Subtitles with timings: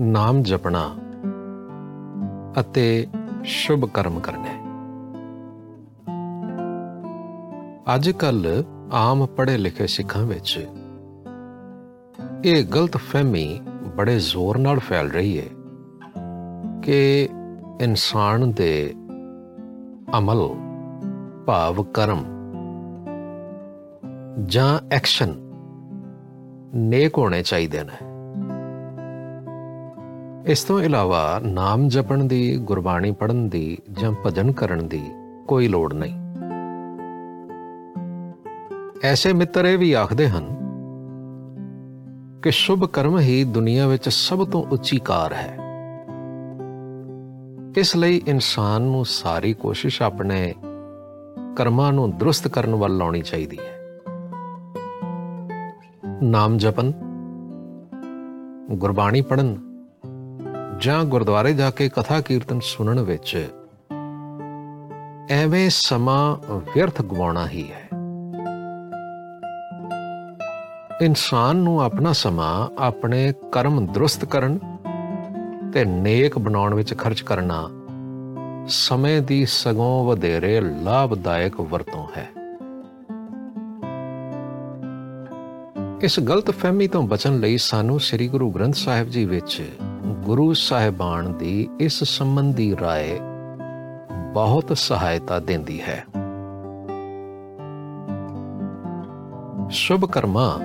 [0.00, 0.96] ਨਾਮ ਜਪਣਾ
[2.60, 3.06] ਅਤੇ
[3.44, 4.50] ਸ਼ੁਭ ਕਰਮ ਕਰਨੇ।
[7.94, 10.68] ਅੱਜ ਕੱਲ ਆਮ ਪੜ੍ਹੇ ਲਿਖੇ ਸਿੱਖਾਂ ਵਿੱਚ
[12.44, 13.60] ਇਹ ਗਲਤ ਫਹਿਮੀ
[13.96, 15.46] ਬੜੇ ਜ਼ੋਰ ਨਾਲ ਫੈਲ ਰਹੀ ਹੈ
[16.82, 17.28] ਕਿ
[17.80, 18.94] ਇਨਸਾਨ ਦੇ
[20.18, 20.48] ਅਮਲ,
[21.46, 22.24] ਭਾਵ ਕਰਮ
[24.46, 25.34] ਜਾਂ ਐਕਸ਼ਨ
[26.74, 28.07] ਨੇਕ ਹੋਣੇ ਚਾਹੀਦੇ ਨੇ।
[30.48, 35.02] ਇਸ ਤੋਂ ਇਲਾਵਾ ਨਾਮ ਜਪਣ ਦੀ, ਗੁਰਬਾਣੀ ਪੜ੍ਹਨ ਦੀ ਜਾਂ ਭਜਨ ਕਰਨ ਦੀ
[35.48, 36.14] ਕੋਈ ਲੋੜ ਨਹੀਂ।
[39.04, 40.46] ਐਸੇ ਮਿੱਤਰ ਇਹ ਵੀ ਆਖਦੇ ਹਨ
[42.42, 45.58] ਕਿ ਸ਼ੁਭ ਕਰਮ ਹੀ ਦੁਨੀਆ ਵਿੱਚ ਸਭ ਤੋਂ ਉੱਚੀ ਕਾਰ ਹੈ।
[47.76, 50.54] ਇਸ ਲਈ ਇਨਸਾਨ ਨੂੰ ਸਾਰੀ ਕੋਸ਼ਿਸ਼ ਆਪਣੇ
[51.56, 54.02] ਕਰਮਾਂ ਨੂੰ ਦਰੁਸਤ ਕਰਨ ਵੱਲ ਲਾਉਣੀ ਚਾਹੀਦੀ ਹੈ।
[56.22, 56.92] ਨਾਮ ਜਪਨ
[58.70, 59.67] ਗੁਰਬਾਣੀ ਪੜਨ
[60.78, 63.48] ਜਾਂ ਗੁਰਦੁਆਰੇ ਜਾ ਕੇ ਕਥਾ ਕੀਰਤਨ ਸੁਣਨ ਵਿੱਚ
[65.30, 67.88] ਐਵੇਂ ਸਮਾਂ ਵਿਅਰਥ ਗਵਾਉਣਾ ਹੀ ਹੈ।
[71.02, 74.58] ਇਨਸਾਨ ਨੂੰ ਆਪਣਾ ਸਮਾਂ ਆਪਣੇ ਕਰਮ ਦਰੁਸਤ ਕਰਨ
[75.72, 77.70] ਤੇ ਨੇਕ ਬਣਾਉਣ ਵਿੱਚ ਖਰਚ ਕਰਨਾ
[78.68, 82.28] ਸਮੇਂ ਦੀ ਸਗੋਂ ਵਧੇਰੇ ਲਾਭਦਾਇਕ ਵਰਤੋਂ ਹੈ।
[86.00, 89.70] ਇਸ ਗਲਤ ਫਹਿਮੀ ਤੋਂ ਬਚਣ ਲਈ ਸਾਨੂੰ ਸ੍ਰੀ ਗੁਰੂ ਗ੍ਰੰਥ ਸਾਹਿਬ ਜੀ ਵਿੱਚ
[90.28, 93.18] ਗੁਰੂ ਸਾਹਿਬਾਨ ਦੀ ਇਸ ਸੰਬੰਧੀ ਰਾਏ
[94.34, 96.04] ਬਹੁਤ ਸਹਾਇਤਾ ਦਿੰਦੀ ਹੈ।
[99.70, 100.58] ਸ਼ੁਭ ਕਰਮਾ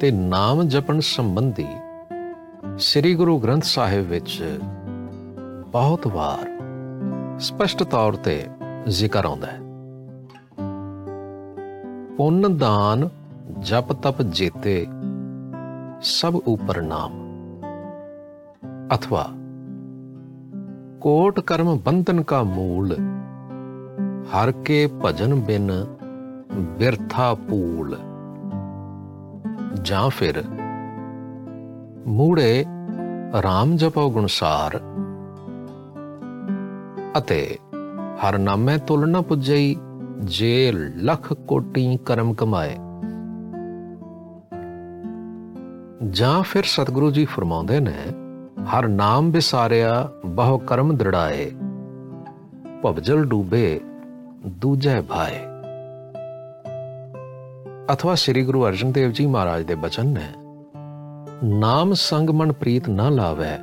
[0.00, 1.66] ਤੇ ਨਾਮ ਜਪਣ ਸੰਬੰਧੀ
[2.78, 4.60] ਸ੍ਰੀ ਗੁਰੂ ਗ੍ਰੰਥ ਸਾਹਿਬ ਵਿੱਚ
[5.68, 6.48] ਬਹੁਤ ਵਾਰ
[7.38, 8.46] ਸਪਸ਼ਟ ਤੌਰ ਤੇ
[8.88, 9.58] ਜ਼ਿਕਰ ਆਉਂਦਾ ਹੈ।
[12.16, 13.08] ਪੁੰਨ ਦਾਨ
[13.58, 14.86] ਜਪ ਤਪ ਜੀਤੇ
[16.02, 17.19] ਸਭ ਉਪਰ ਨਾਮ।
[18.94, 19.24] ਅਥਵਾ
[21.00, 22.94] ਕੋਟ ਕਰਮ ਬੰਧਨ ਕਾ ਮੂਲ
[24.32, 25.70] ਹਰ ਕੇ ਭਜਨ ਬਿਨ
[26.78, 27.96] ਬਿਰਥਾ ਪੂਲ
[29.82, 30.42] ਜਾਂ ਫਿਰ
[32.06, 32.64] ਮੂੜੇ
[33.42, 34.80] ਰਾਮ ਜਪੋ ਗੁਣਸਾਰ
[37.18, 37.58] ਅਤੇ
[38.22, 39.76] ਹਰ ਨਾਮੇ ਤੁਲਨਾ ਪੁੱਜਈ
[40.30, 42.76] ਜੇ ਲਖ ਕੋਟੀ ਕਰਮ ਕਮਾਏ
[46.10, 47.96] ਜਾਂ ਫਿਰ ਸਤਿਗੁਰੂ ਜੀ ਫਰਮਾਉਂਦੇ ਨੇ
[48.66, 51.50] ਹਰ ਨਾਮ ਵਿਸਾਰਿਆ ਬਹੁ ਕਰਮ ਦ੍ਰਿੜਾਏ
[52.82, 53.80] ਭਵਜਲ ਡੂਬੇ
[54.46, 55.38] ਦੂਜੇ ਭਾਏ।
[57.92, 60.28] ਅਥਵਾ ਸ੍ਰੀ ਗੁਰੂ ਅਰਜਨ ਦੇਵ ਜੀ ਮਹਾਰਾਜ ਦੇ ਬਚਨ ਨੇ,
[61.44, 63.56] ਨਾਮ ਸੰਗ ਮਨ ਪ੍ਰੀਤ ਨਾ ਲਾਵੇ,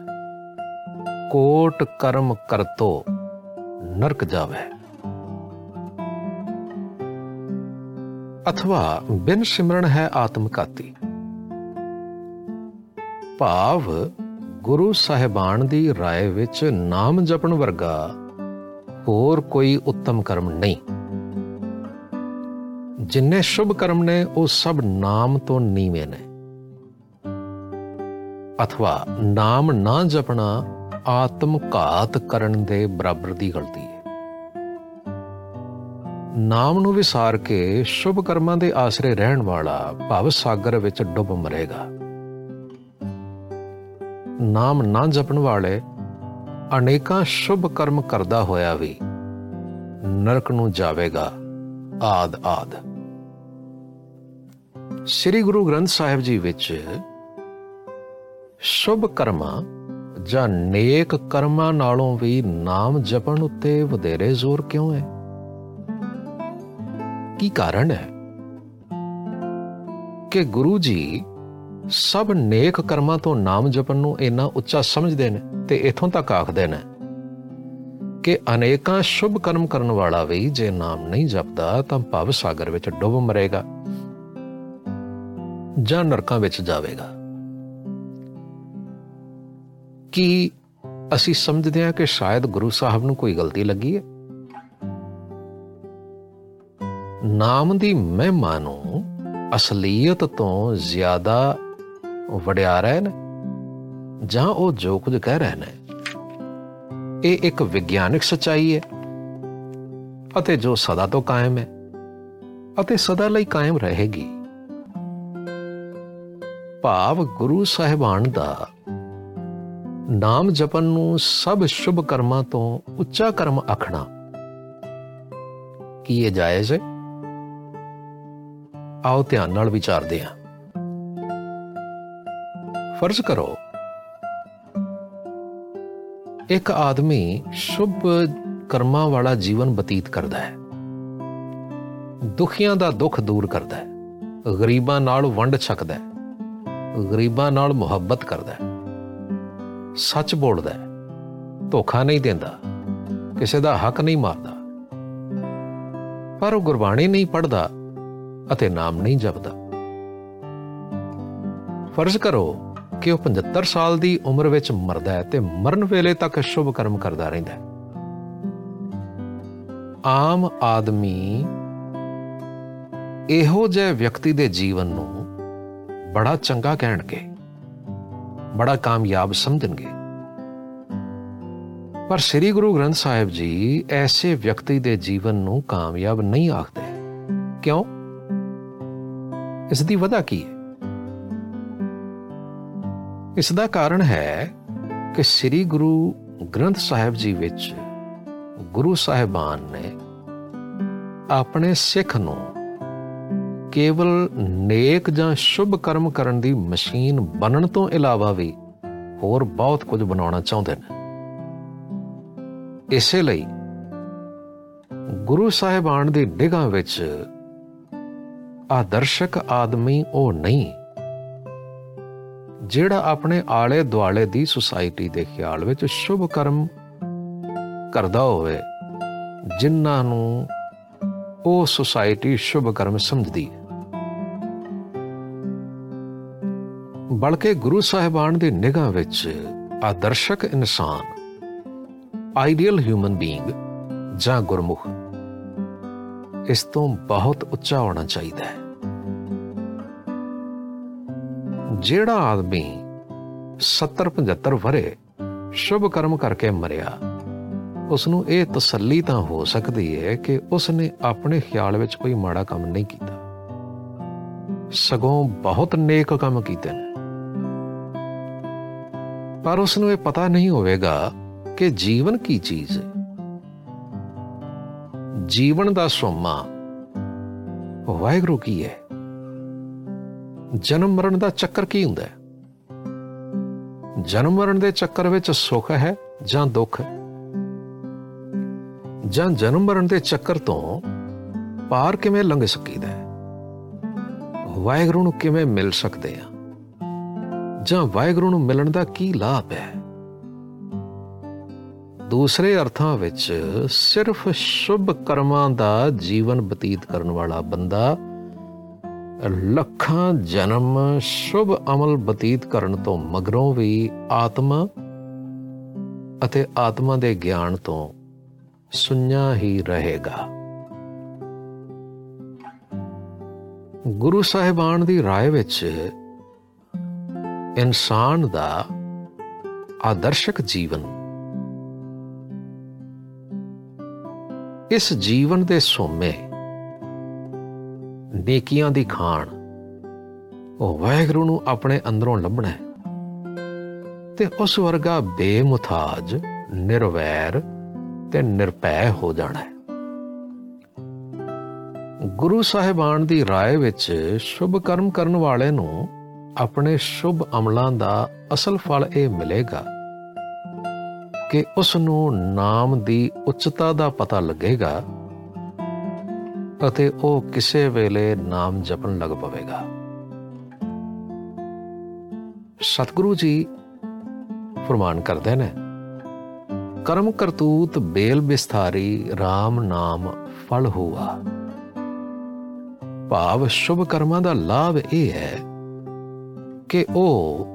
[1.31, 3.03] ਕੋਟ ਕਰਮ ਕਰਤੋ
[3.97, 4.67] ਨਰਕ ਜਾਵੇ।
[8.49, 10.93] ਅਥਵਾ ਬਿਨ ਸਿਮਰਨ ਹੈ ਆਤਮਕਾਤੀ
[13.37, 13.91] ਭਾਵ
[14.67, 18.11] ਗੁਰੂ ਸਾਹਿਬਾਨ ਦੀ ਰਾਏ ਵਿੱਚ ਨਾਮ ਜਪਣ ਵਰਗਾ
[19.07, 20.75] ਹੋਰ ਕੋਈ ਉੱਤਮ ਕਰਮ ਨਹੀਂ।
[23.01, 26.17] ਜਿੰਨੇ ਸ਼ੁਭ ਕਰਮ ਨੇ, ਉਹ ਸਭ ਨਾਮ ਤੋਂ ਨੀਵੇਂ ਨੇ।
[28.63, 30.65] ਅਥਵਾ ਨਾਮ ਨਾ ਜਪਣਾ
[31.07, 34.03] ਆਤਮ ਘਾਤ ਕਰਨ ਦੇ ਬਰਾਬਰ ਦੀ ਗਲਤੀ ਹੈ।
[36.37, 41.87] ਨਾਮ ਨੂੰ ਵਿਸਾਰ ਕੇ ਸ਼ੁਭ ਕਰਮਾਂ ਦੇ ਆਸਰੇ ਰਹਿਣ ਵਾਲਾ ਭਵ ਸਾਗਰ ਵਿੱਚ ਡੁੱਬ ਮਰੇਗਾ।
[44.47, 45.81] ਨਾਮ ਨਾ ਜਪਣ ਵਾਲੇ
[46.77, 48.95] ਅਨੇਕਾਂ ਸ਼ੁਭ ਕਰਮ ਕਰਦਾ ਹੋਇਆ ਵੀ
[50.05, 51.31] ਨਰਕ ਨੂੰ ਜਾਵੇਗਾ।
[52.03, 52.75] ਆਦ ਆਦ।
[55.05, 56.85] ਸ੍ਰੀ ਗੁਰੂ ਗ੍ਰੰਥ ਸਾਹਿਬ ਜੀ ਵਿੱਚ
[58.59, 59.63] ਸ਼ੁਭ ਕਰਮਾਂ
[60.23, 65.05] ਜਾਂ ਨੇਕ ਕਰਮਾਂ ਨਾਲੋਂ ਵੀ ਨਾਮ ਜਪਣ ਉੱਤੇ ਵਧੇਰੇ ਜ਼ੋਰ ਕਿਉਂ ਹੈ?
[67.39, 68.07] ਕੀ ਕਾਰਨ ਹੈ?
[70.31, 71.25] ਕਿ ਗੁਰੂ ਜੀ
[71.89, 76.67] ਸਭ ਨੇਕ ਕਰਮਾਂ ਤੋਂ ਨਾਮ ਜਪਣ ਨੂੰ ਇੰਨਾ ਉੱਚਾ ਸਮਝਦੇ ਨੇ ਤੇ ਇਥੋਂ ਤੱਕ ਆਖਦੇ
[76.67, 76.77] ਨੇ
[78.23, 82.89] ਕਿ ਅਨੇਕਾਂ ਸ਼ੁਭ ਕਰਮ ਕਰਨ ਵਾਲਾ ਵੀ ਜੇ ਨਾਮ ਨਹੀਂ ਜਪਦਾ ਤਾਂ ਭਵ ਸਾਗਰ ਵਿੱਚ
[82.89, 83.63] ਡੁੱਬ ਮਰੇਗਾ
[85.83, 87.09] ਜਾਂ ਨਰਕਾਂ ਵਿੱਚ ਜਾਵੇਗਾ।
[90.11, 90.51] ਕੀ
[91.15, 94.01] ਅਸੀਂ ਸਮਝਦੇ ਹਾਂ ਕਿ ਸ਼ਾਇਦ ਗੁਰੂ ਸਾਹਿਬ ਨੂੰ ਕੋਈ ਗਲਤੀ ਲੱਗੀ ਹੈ?
[97.23, 99.03] ਨਾਮ ਦੀ ਮਹਿਮਾ ਨੂੰ
[99.55, 101.57] ਅਸਲੀਅਤ ਤੋਂ ਜ਼ਿਆਦਾ
[102.31, 103.11] ਵਡਿਆ ਰਹੇ ਨੇ
[104.25, 105.67] ਜਾਂ ਉਹ ਜੋ ਕੁਝ ਕਹਿ ਰਹੇ ਨੇ।
[107.23, 108.81] ਇਹ ਇੱਕ ਵਿਗਿਆਨਿਕ ਸਚਾਈ ਹੈ
[110.39, 111.67] ਅਤੇ ਜੋ ਸਦਾ ਤੋਂ ਕਾਇਮ ਹੈ
[112.81, 114.29] ਅਤੇ ਸਦਾ ਲਈ ਕਾਇਮ ਰਹੇਗੀ।
[116.83, 118.67] ਭਾਵ ਗੁਰੂ ਸਾਹਿਬਾਨ ਦਾ
[120.09, 124.05] ਨਾਮ ਜਪਨ ਨੂੰ ਸਭ ਸ਼ੁਭ ਕਰਮਾਂ ਤੋਂ ਉੱਚਾ ਕਰਮ ਆਖਣਾ
[126.05, 126.79] ਕੀ ਇਹ ਜਾਇਜ਼ ਹੈ?
[129.05, 130.36] ਆਓ ਧਿਆਨ ਨਾਲ ਵਿਚਾਰਦੇ ਹਾਂ।
[133.01, 133.55] ਫਰਜ਼ ਕਰੋ।
[136.49, 137.91] ਇੱਕ ਆਦਮੀ ਸ਼ੁਭ
[138.69, 140.55] ਕਰਮਾਂ ਵਾਲਾ ਜੀਵਨ ਬਤੀਤ ਕਰਦਾ ਹੈ।
[142.23, 143.85] ਦੁਖੀਆਂ ਦਾ ਦੁੱਖ ਦੂਰ ਕਰਦਾ ਹੈ।
[144.61, 145.99] ਗਰੀਬਾਂ ਨਾਲ ਵੰਡ ਛਕਦਾ ਹੈ।
[147.11, 148.57] ਗਰੀਬਾਂ ਨਾਲ ਮੁਹੱਬਤ ਕਰਦਾ ਹੈ।
[149.95, 150.87] ਸੱਚ ਬੋਲਦਾ ਹੈ।
[151.69, 152.59] ਧੋਖਾ ਨਹੀਂ ਦਿੰਦਾ।
[153.39, 154.51] ਕਿਸੇ ਦਾ ਹੱਕ ਨਹੀਂ ਮਾਰਦਾ।
[156.39, 157.69] ਪਰ ਉਹ ਗੁਰਬਾਣੀ ਨਹੀਂ ਪੜਦਾ
[158.51, 159.51] ਅਤੇ ਨਾਮ ਨਹੀਂ ਜਪਦਾ।
[161.95, 162.66] ਫਰਜ਼ ਕਰੋ
[163.01, 166.97] ਕਿ ਉਹ 75 ਸਾਲ ਦੀ ਉਮਰ ਵਿੱਚ ਮਰਦਾ ਹੈ ਤੇ ਮਰਨ ਵੇਲੇ ਤੱਕ ਸ਼ੁਭ ਕਰਮ
[166.97, 167.59] ਕਰਦਾ ਰਹਿੰਦਾ ਹੈ।
[170.05, 171.45] ਆਮ ਆਦਮੀ
[173.29, 175.25] ਇਹੋ ਜਿਹੇ ਵਿਅਕਤੀ ਦੇ ਜੀਵਨ ਨੂੰ
[176.13, 177.21] ਬੜਾ ਚੰਗਾ ਕਹਿਣਗੇ,
[178.55, 179.87] ਬੜਾ ਕਾਮਯਾਬ ਸਮਝਣਗੇ।
[182.09, 186.81] ਪਰ ਸ੍ਰੀ ਗੁਰੂ ਗ੍ਰੰਥ ਸਾਹਿਬ ਜੀ ਐਸੇ ਵਿਅਕਤੀ ਦੇ ਜੀਵਨ ਨੂੰ ਕਾਮਯਾਬ ਨਹੀਂ ਆਖਦੇ।
[187.63, 187.83] ਕਿਉਂ?
[189.71, 190.56] ਇਸ ਦੀ ਵਜ੍ਹਾ ਕੀ ਹੈ?
[193.37, 194.51] ਇਸ ਦਾ ਕਾਰਨ ਹੈ
[195.15, 196.15] ਕਿ ਸ੍ਰੀ ਗੁਰੂ
[196.55, 197.75] ਗ੍ਰੰਥ ਸਾਹਿਬ ਜੀ ਵਿੱਚ
[198.61, 199.91] ਗੁਰੂ ਸਾਹਿਬਾਨ ਨੇ
[201.31, 202.37] ਆਪਣੇ ਸਿੱਖ ਨੂੰ
[203.71, 208.53] ਕੇਵਲ ਨੇਕ ਜਾਂ ਸ਼ੁਭ ਕਰਮ ਕਰਨ ਦੀ ਮਸ਼ੀਨ ਬਣਨ ਤੋਂ ਇਲਾਵਾ ਵੀ
[209.23, 210.81] ਹੋਰ ਬਹੁਤ ਕੁਝ ਬਣਾਉਣਾ ਚਾਹੁੰਦੇ ਨੇ।
[212.95, 213.45] ਇਸੇ ਲਈ
[215.25, 217.25] ਗੁਰੂ ਸਾਹਿਬਾਨ ਦੀ ਨਿਗਾਹ ਵਿੱਚ
[218.71, 220.73] ਆਦਰਸ਼ਕ ਆਦਮੀ ਉਹ ਨਹੀਂ
[222.63, 226.67] ਜਿਹੜਾ ਆਪਣੇ ਆਲੇ ਦੁਆਲੇ ਦੀ ਸੁਸਾਇਟੀ ਦੇ ਖਿਆਲ ਵਿੱਚ ਸ਼ੁਭ ਕਰਮ
[227.93, 228.59] ਕਰਦਾ ਹੋਵੇ,
[229.59, 230.47] ਜਿਨ੍ਹਾਂ ਨੂੰ
[231.45, 233.65] ਉਹ ਸੁਸਾਇਟੀ ਸ਼ੁਭ ਕਰਮ ਸਮਝਦੀ ਹੈ।
[237.11, 239.45] ਬਲਕਿ ਗੁਰੂ ਸਾਹਿਬਾਨ ਦੀ ਨਿਗਾਹ ਵਿੱਚ
[239.83, 241.05] ਆਦਰਸ਼ਕ ਇਨਸਾਨ,
[242.37, 243.51] ਆਈਡੀਅਲ ਹਿਊਮਨ ਬੀਇੰਗ
[244.17, 244.87] ਜਾਂ ਗੁਰਮੁਖ,
[246.47, 248.66] ਇਸ ਤੋਂ ਬਹੁਤ ਉੱਚਾ ਹੋਣਾ ਚਾਹੀਦਾ ਹੈ।
[251.79, 252.79] ਜਿਹੜਾ ਆਦਮੀ
[253.59, 254.95] 70 75 ਵਰੇ
[255.51, 256.97] ਸ਼ੁਭ ਕਰਮ ਕਰਕੇ ਮਰਿਆ
[257.89, 262.13] ਉਸ ਨੂੰ ਇਹ ਤਸੱਲੀ ਤਾਂ ਹੋ ਸਕਦੀ ਹੈ ਕਿ ਉਸ ਨੇ ਆਪਣੇ ਖਿਆਲ ਵਿੱਚ ਕੋਈ
[262.13, 263.13] ਮਾੜਾ ਕੰਮ ਨਹੀਂ ਕੀਤਾ।
[264.71, 266.93] ਸਗੋਂ ਬਹੁਤ ਨੇਕ ਕੰਮ ਕੀਤੇ ਨੇ।
[269.43, 271.11] ਪਰ ਉਸ ਨੂੰ ਇਹ ਪਤਾ ਨਹੀਂ ਹੋਵੇਗਾ
[271.57, 272.93] ਕਿ ਜੀਵਨ ਕੀ ਚੀਜ਼ ਹੈ
[275.25, 276.45] ਜੀਵਨ ਦਾ ਸੋਮਾ
[277.85, 278.77] ਵਾਹਿਗੁਰੂ ਕੀ ਹੈ
[280.61, 282.11] ਜਨਮ ਮਰਨ ਦਾ ਚੱਕਰ ਕੀ ਹੁੰਦਾ ਹੈ?
[284.01, 286.81] ਜਨਮ ਮਰਨ ਦੇ ਚੱਕਰ ਵਿੱਚ ਸੁੱਖ ਹੈ ਜਾਂ ਦੁੱਖ?
[286.81, 286.97] ਹੈ
[289.07, 290.81] ਜਾਂ ਜਨਮ ਮਰਨ ਦੇ ਚੱਕਰ ਤੋਂ
[291.69, 293.05] ਪਾਰ ਕਿਵੇਂ ਲੰਘ ਸਕੀਦਾ ਹੈ?
[294.57, 296.25] ਵਾਹਿਗੁਰੂ ਨੂੰ ਕਿਵੇਂ ਮਿਲ ਸਕਦੇ ਆ
[297.63, 299.71] ਜਾਂ ਵਾਹਿਗੁਰੂ ਨੂੰ ਮਿਲਣ ਦਾ ਕੀ ਲਾਭ ਹੈ?
[302.09, 307.97] ਦੂਸਰੇ ਅਰਥਾਂ ਵਿੱਚ ਸਿਰਫ ਸ਼ੁਭ ਕਰਮਾਂ ਦਾ ਜੀਵਨ ਬਤੀਤ ਕਰਨ ਵਾਲਾ ਬੰਦਾ
[309.25, 314.67] ਲੱਖਾਂ ਜਨਮ ਸ਼ੁਭ ਅਮਲ ਬਤੀਤ ਕਰਨ ਤੋਂ ਮਗਰੋਂ ਵੀ ਆਤਮਾ
[316.25, 317.93] ਅਤੇ ਆਤਮਾ ਦੇ ਗਿਆਨ ਤੋਂ
[318.71, 320.27] ਸੁੰਨਾ ਹੀ ਰਹੇਗਾ।
[323.87, 325.81] ਗੁਰੂ ਸਾਹਿਬਾਨ ਦੀ ਰਾਏ ਵਿੱਚ
[327.57, 328.65] ਇਨਸਾਨ ਦਾ
[329.85, 330.83] ਆਦਰਸ਼ਕ ਜੀਵਨ
[334.71, 336.13] ਇਸ ਜੀਵਨ ਦੇ ਸੋਮੇ
[338.25, 339.27] ਨੇਕੀਆਂ ਦੀ ਖਾਣ।
[340.59, 342.67] ਉਹ ਵਾਹਿਗੁਰੂ ਨੂੰ ਆਪਣੇ ਅੰਦਰੋਂ ਲੱਭਣਾ ਹੈ।
[344.15, 346.21] ਤੇ ਉਸ ਵਰਗਾ ਬੇਮੁਤਾਜ
[346.53, 347.41] ਨਿਰਵੈਰ
[348.11, 349.57] ਤੇ ਨਿਰਪੈ ਹੋ ਜਾਣਾ ਹੈ।
[352.07, 355.87] ਗੁਰੂ ਸਾਹਿਬਾਨ ਦੀ ਰਾਏ ਵਿੱਚ ਸ਼ੁਭ ਕਰਮ ਕਰਨ ਵਾਲੇ ਨੂੰ
[356.37, 359.65] ਆਪਣੇ ਸ਼ੁਭ ਅਮਲਾਂ ਦਾ ਅਸਲ ਫਲ ਇਹ ਮਿਲੇਗਾ
[361.31, 364.83] ਕਿ ਉਸ ਨੂੰ ਨਾਮ ਦੀ ਉੱਚਤਾ ਦਾ ਪਤਾ ਲੱਗੇਗਾ
[366.67, 369.65] ਅਤੇ ਉਹ ਕਿਸੇ ਵੇਲੇ ਨਾਮ ਜਪਣ ਲੱਗ ਪਵੇਗਾ।
[372.59, 373.45] ਸਤਿਗੁਰੂ ਜੀ
[374.65, 375.51] ਫਰਮਾਨ ਕਰਦੇ ਨੇ,
[376.85, 380.11] ਕਰਮ ਕਰਤੂਤ ਬੇਲ ਬਿਸਥਾਰੀ RAM ਨਾਮ
[380.49, 381.19] ਫਲ ਹੋਆ।
[383.09, 385.37] ਭਾਵ ਸ਼ੁਭ ਕਰਮਾਂ ਦਾ ਲਾਭ ਇਹ ਹੈ
[386.69, 387.47] ਕਿ ਉਹ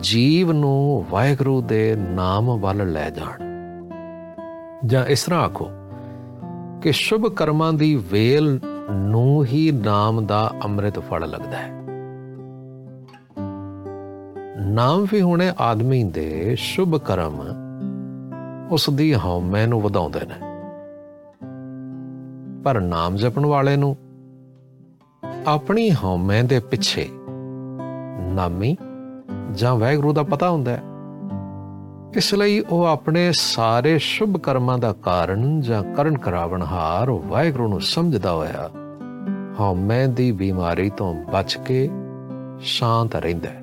[0.00, 3.44] ਜੀਵ ਨੂੰ ਵਾਹਿਗੁਰੂ ਦੇ ਨਾਮ ਵੱਲ ਲੈ ਜਾਣ।
[4.86, 5.70] ਜਾਂ ਇਸ ਤਰ੍ਹਾਂ ਆਖੋ
[6.84, 8.60] ਕਿ ਸ਼ੁਭ ਕਰਮਾਂ ਦੀ ਵੇਲ
[8.92, 11.82] ਨੂੰ ਹੀ ਨਾਮ ਦਾ ਅੰਮ੍ਰਿਤ ਫਲ ਲੱਗਦਾ ਹੈ।
[14.66, 17.40] ਨਾਮ ਵੀ ਹੁਣੇ ਆਦਮੀ ਦੇ ਸ਼ੁਭ ਕਰਮ
[18.70, 20.34] ਉਸ ਦੀ ਹਉਮੈ ਨੂੰ ਵਧਾਉਂਦੇ ਨੇ।
[22.64, 23.96] ਪਰ ਨਾਮ ਜਪਣ ਵਾਲੇ ਨੂੰ
[25.46, 27.08] ਆਪਣੀ ਹਉਮੈ ਦੇ ਪਿੱਛੇ
[28.34, 28.76] ਨਾਮੀ
[29.52, 30.82] ਜਾਂ ਵੈਗਰੂ ਦਾ ਪਤਾ ਹੁੰਦਾ ਹੈ।
[32.16, 38.32] ਇਸ ਲਈ ਉਹ ਆਪਣੇ ਸਾਰੇ ਸ਼ੁਭ ਕਰਮਾਂ ਦਾ ਕਾਰਨ ਜਾਂ ਕਰਨ ਕਰਾਵਣਹਾਰ ਵਾਹਿਗੁਰੂ ਨੂੰ ਸਮਝਦਾ
[38.32, 38.70] ਹੋਇਆ
[39.60, 41.90] ਹਉਮੈ ਦੀ ਬਿਮਾਰੀ ਤੋਂ ਬਚ ਕੇ
[42.60, 43.60] ਸ਼ਾਂਤ ਰਹਿੰਦਾ ਹੈ।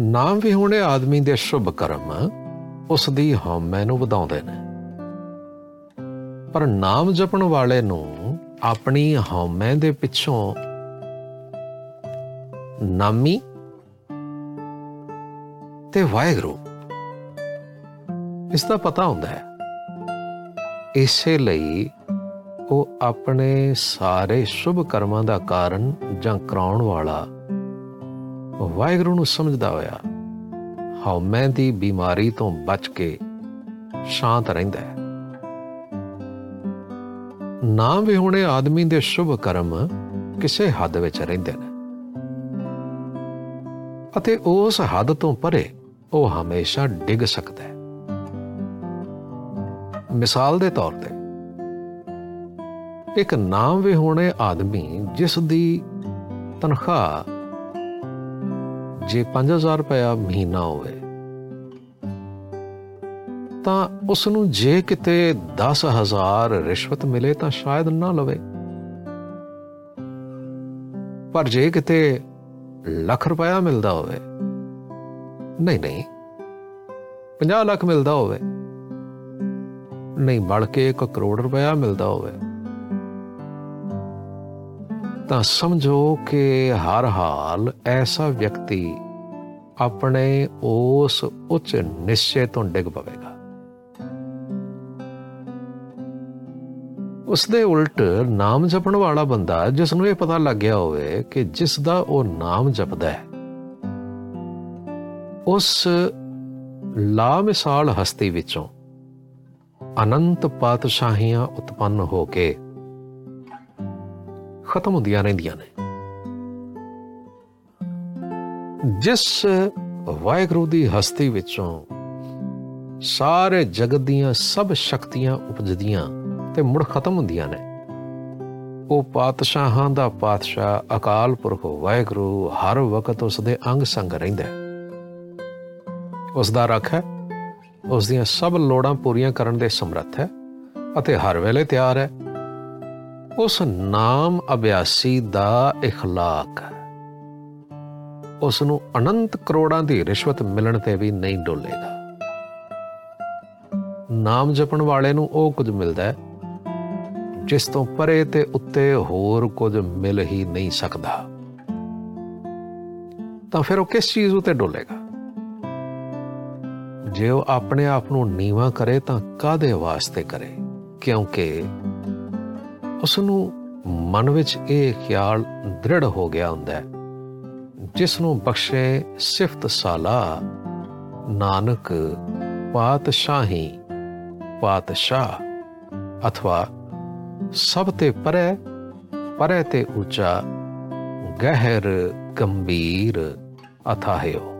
[0.00, 2.30] ਨਾਮ ਵੀ ਹੋਣੇ ਆਦਮੀ ਦੇ ਸ਼ੁਭ ਕਰਮ,
[2.90, 4.56] ਉਸ ਦੀ ਹਉਮੈ ਨੂੰ ਵਧਾਉਂਦੇ ਨੇ।
[6.52, 10.54] ਪਰ ਨਾਮ ਜਪਣ ਵਾਲੇ ਨੂੰ ਆਪਣੀ ਹਉਮੈ ਦੇ ਪਿੱਛੋਂ
[12.82, 13.40] ਨਾਮੀ
[15.94, 16.58] ਤੇ ਵਾਹਿਗੁਰੂ।
[18.52, 19.42] ਇਸ ਦਾ ਪਤਾ ਹੁੰਦਾ ਹੈ।
[20.96, 21.90] ਇਸੇ ਲਈ
[22.70, 27.26] ਉਹ ਆਪਣੇ ਸਾਰੇ ਸ਼ੁਭ ਕਰਮਾਂ ਦਾ ਕਾਰਨ ਜਾਂ ਕਰਾਉਣ ਵਾਲਾ
[28.56, 30.00] ਵਾਹਿਗੁਰੂ ਨੂੰ ਸਮਝਦਾ ਹੋਇਆ
[31.06, 33.18] ਹਉਮੈ ਦੀ ਬਿਮਾਰੀ ਤੋਂ ਬਚ ਕੇ
[34.04, 34.94] ਸ਼ਾਂਤ ਰਹਿੰਦਾ ਹੈ।
[37.64, 39.88] ਨਾਮ ਵਿਹੂਣੇ ਆਦਮੀ ਦੇ ਸ਼ੁਭ ਕਰਮ
[40.40, 41.66] ਕਿਸੇ ਹੱਦ ਵਿੱਚ ਰਹਿੰਦੇ ਨੇ।
[44.18, 45.70] ਅਤੇ ਉਸ ਹੱਦ ਤੋਂ ਪਰੇ
[46.14, 47.74] ਉਹ ਹਮੇਸ਼ਾ ਡਿੱਗ ਸਕਦਾ ਹੈ।
[50.14, 51.10] ਮਿਸਾਲ ਦੇ ਤੌਰ ਤੇ,
[53.20, 55.82] ਇੱਕ ਨਾਮ ਵਿਹੂਣੇ ਆਦਮੀ ਜਿਸ ਦੀ
[56.60, 57.30] ਤਨਖਾਹ
[59.08, 60.90] ਜੇ 5000 ਰੁਪਇਆ ਮਹੀਨਾ ਹੋਵੇ,
[63.64, 68.38] ਤਾਂ ਉਸ ਨੂੰ ਜੇ ਕਿਤੇ 10000 ਰਿਸ਼ਵਤ ਮਿਲੇ ਤਾਂ ਸ਼ਾਇਦ ਨਾ ਲਵੇ।
[71.32, 72.20] ਪਰ ਜੇ ਕਿਤੇ
[72.86, 74.16] ਲੱਖ ਰੁਪਇਆ ਮਿਲਦਾ ਹੋਵੇ
[75.60, 76.02] ਨਹੀਂ ਨਹੀਂ।
[77.38, 78.38] 50 ਲੱਖ ਮਿਲਦਾ ਹੋਵੇ।
[80.18, 82.30] ਨਹੀਂ ਬੜ ਕੇ 1 ਕਰੋੜ ਰੁਪਇਆ ਮਿਲਦਾ ਹੋਵੇ।
[85.28, 88.96] ਤਾਂ ਸਮਝੋ ਕਿ ਹਰ ਹਾਲ ਐਸਾ ਵਿਅਕਤੀ
[89.78, 93.30] ਆਪਣੇ ਉਸ ਉੱਚ ਨਿਸ਼ਚੇ ਤੋਂ ਡਿੱਗ ਪਵੇਗਾ।
[97.28, 101.44] ਉਸ ਦੇ ਉਲਟ ਨਾਮ ਜਪਣ ਵਾਲਾ ਬੰਦਾ ਜਿਸ ਨੂੰ ਇਹ ਪਤਾ ਲੱਗ ਗਿਆ ਹੋਵੇ ਕਿ
[101.44, 103.24] ਜਿਸ ਦਾ ਉਹ ਨਾਮ ਜਪਦਾ ਹੈ
[105.46, 105.88] ਉਸ
[106.96, 108.68] ਲਾ ਮਿਸਾਲ ਹਸਤੀ ਵਿੱਚੋਂ
[110.02, 112.54] ਅਨੰਤ ਪਾਤਸ਼ਾਹੀਆਂ ਉਤਪੰਨ ਹੋ ਕੇ
[114.64, 115.68] ਖਤਮ ਹੁੰਦੀਆਂ ਰਹਿੰਦੀਆਂ ਨੇ।
[118.98, 119.46] ਜਿਸ
[120.04, 121.84] ਵਾਹਿਗੁਰੂ ਦੀ ਹਸਤੀ ਵਿੱਚੋਂ
[123.00, 126.06] ਸਾਰੇ ਜਗਤ ਦੀਆਂ ਸਭ ਸ਼ਕਤੀਆਂ ਉਪਜਦੀਆਂ
[126.54, 127.58] ਤੇ ਮੁੜ ਖਤਮ ਹੁੰਦੀਆਂ ਨੇ,
[128.90, 134.63] ਉਹ ਪਾਤਸ਼ਾਹਾਂ ਦਾ ਪਾਤਸ਼ਾਹ ਅਕਾਲ ਪੁਰਖ ਵਾਹਿਗੁਰੂ ਹਰ ਵਕਤ ਉਸ ਦੇ ਅੰਗ ਸੰਗ ਰਹਿੰਦਾ ਹੈ।
[136.35, 137.03] ਉਸ ਦਾ ਰੱਖ ਹੈ
[137.89, 140.29] ਉਸ ਦੀਆਂ ਸਭ ਲੋੜਾਂ ਪੂਰੀਆਂ ਕਰਨ ਦੇ ਸਮਰੱਥ ਹੈ
[140.99, 142.09] ਅਤੇ ਹਰ ਵੇਲੇ ਤਿਆਰ ਹੈ
[143.39, 146.61] ਉਸ ਨਾਮ ਅਭਿਆਸੀ ਦਾ اخلاق
[148.41, 151.95] ਉਸ ਨੂੰ ਅਨੰਤ ਕਰੋੜਾਂ ਦੀ ਰਿਸ਼ਵਤ ਮਿਲਣ ਤੇ ਵੀ ਨਹੀਂ ਡੋਲੇਗਾ
[154.11, 156.15] ਨਾਮ ਜਪਣ ਵਾਲੇ ਨੂੰ ਉਹ ਕੁਝ ਮਿਲਦਾ ਹੈ
[157.45, 161.17] ਜਿਸ ਤੋਂ ਪਰੇ ਤੇ ਉੱਤੇ ਹੋਰ ਕੁਝ ਮਿਲ ਹੀ ਨਹੀਂ ਸਕਦਾ
[163.51, 165.02] ਤਾਂ ਫਿਰ ਉਹ ਕਿਸ ਚੀਜ਼ ਉਤੇ ਡੋਲੇਗਾ
[167.14, 170.56] ਜੇ ਉਹ ਆਪਣੇ ਆਪ ਨੂੰ ਨੀਵਾ ਕਰੇ ਤਾਂ ਕਾਦੇ ਵਾਸਤੇ ਕਰੇ?
[171.00, 171.64] ਕਿਉਂਕਿ
[173.02, 173.52] ਉਸ ਨੂੰ
[173.86, 175.44] ਮਨ ਵਿੱਚ ਇਹ ਖਿਆਲ
[175.82, 176.82] ਦ੍ਰਿੜ ਹੋ ਗਿਆ ਹੁੰਦਾ ਹੈ
[177.94, 180.40] ਜਿਸ ਨੂੰ ਬਖਸ਼ੇ ਸਿਫਤ ਸਾਲਾ
[181.28, 182.16] ਨਾਨਕ
[182.72, 183.78] ਪਾਤਸ਼ਾਹੀ,
[184.60, 185.42] ਪਾਤਸ਼ਾਹ
[186.28, 186.66] ਅਥਵਾ
[187.52, 188.56] ਸਭ ਤੇ ਪਰੇ
[189.38, 190.42] ਪਰੇ ਤੇ ਉੱਚਾ,
[191.42, 193.38] ਗਹਿਰ, ਗੰਭੀਰ
[193.92, 194.53] ਅਥਾਹਿਓ।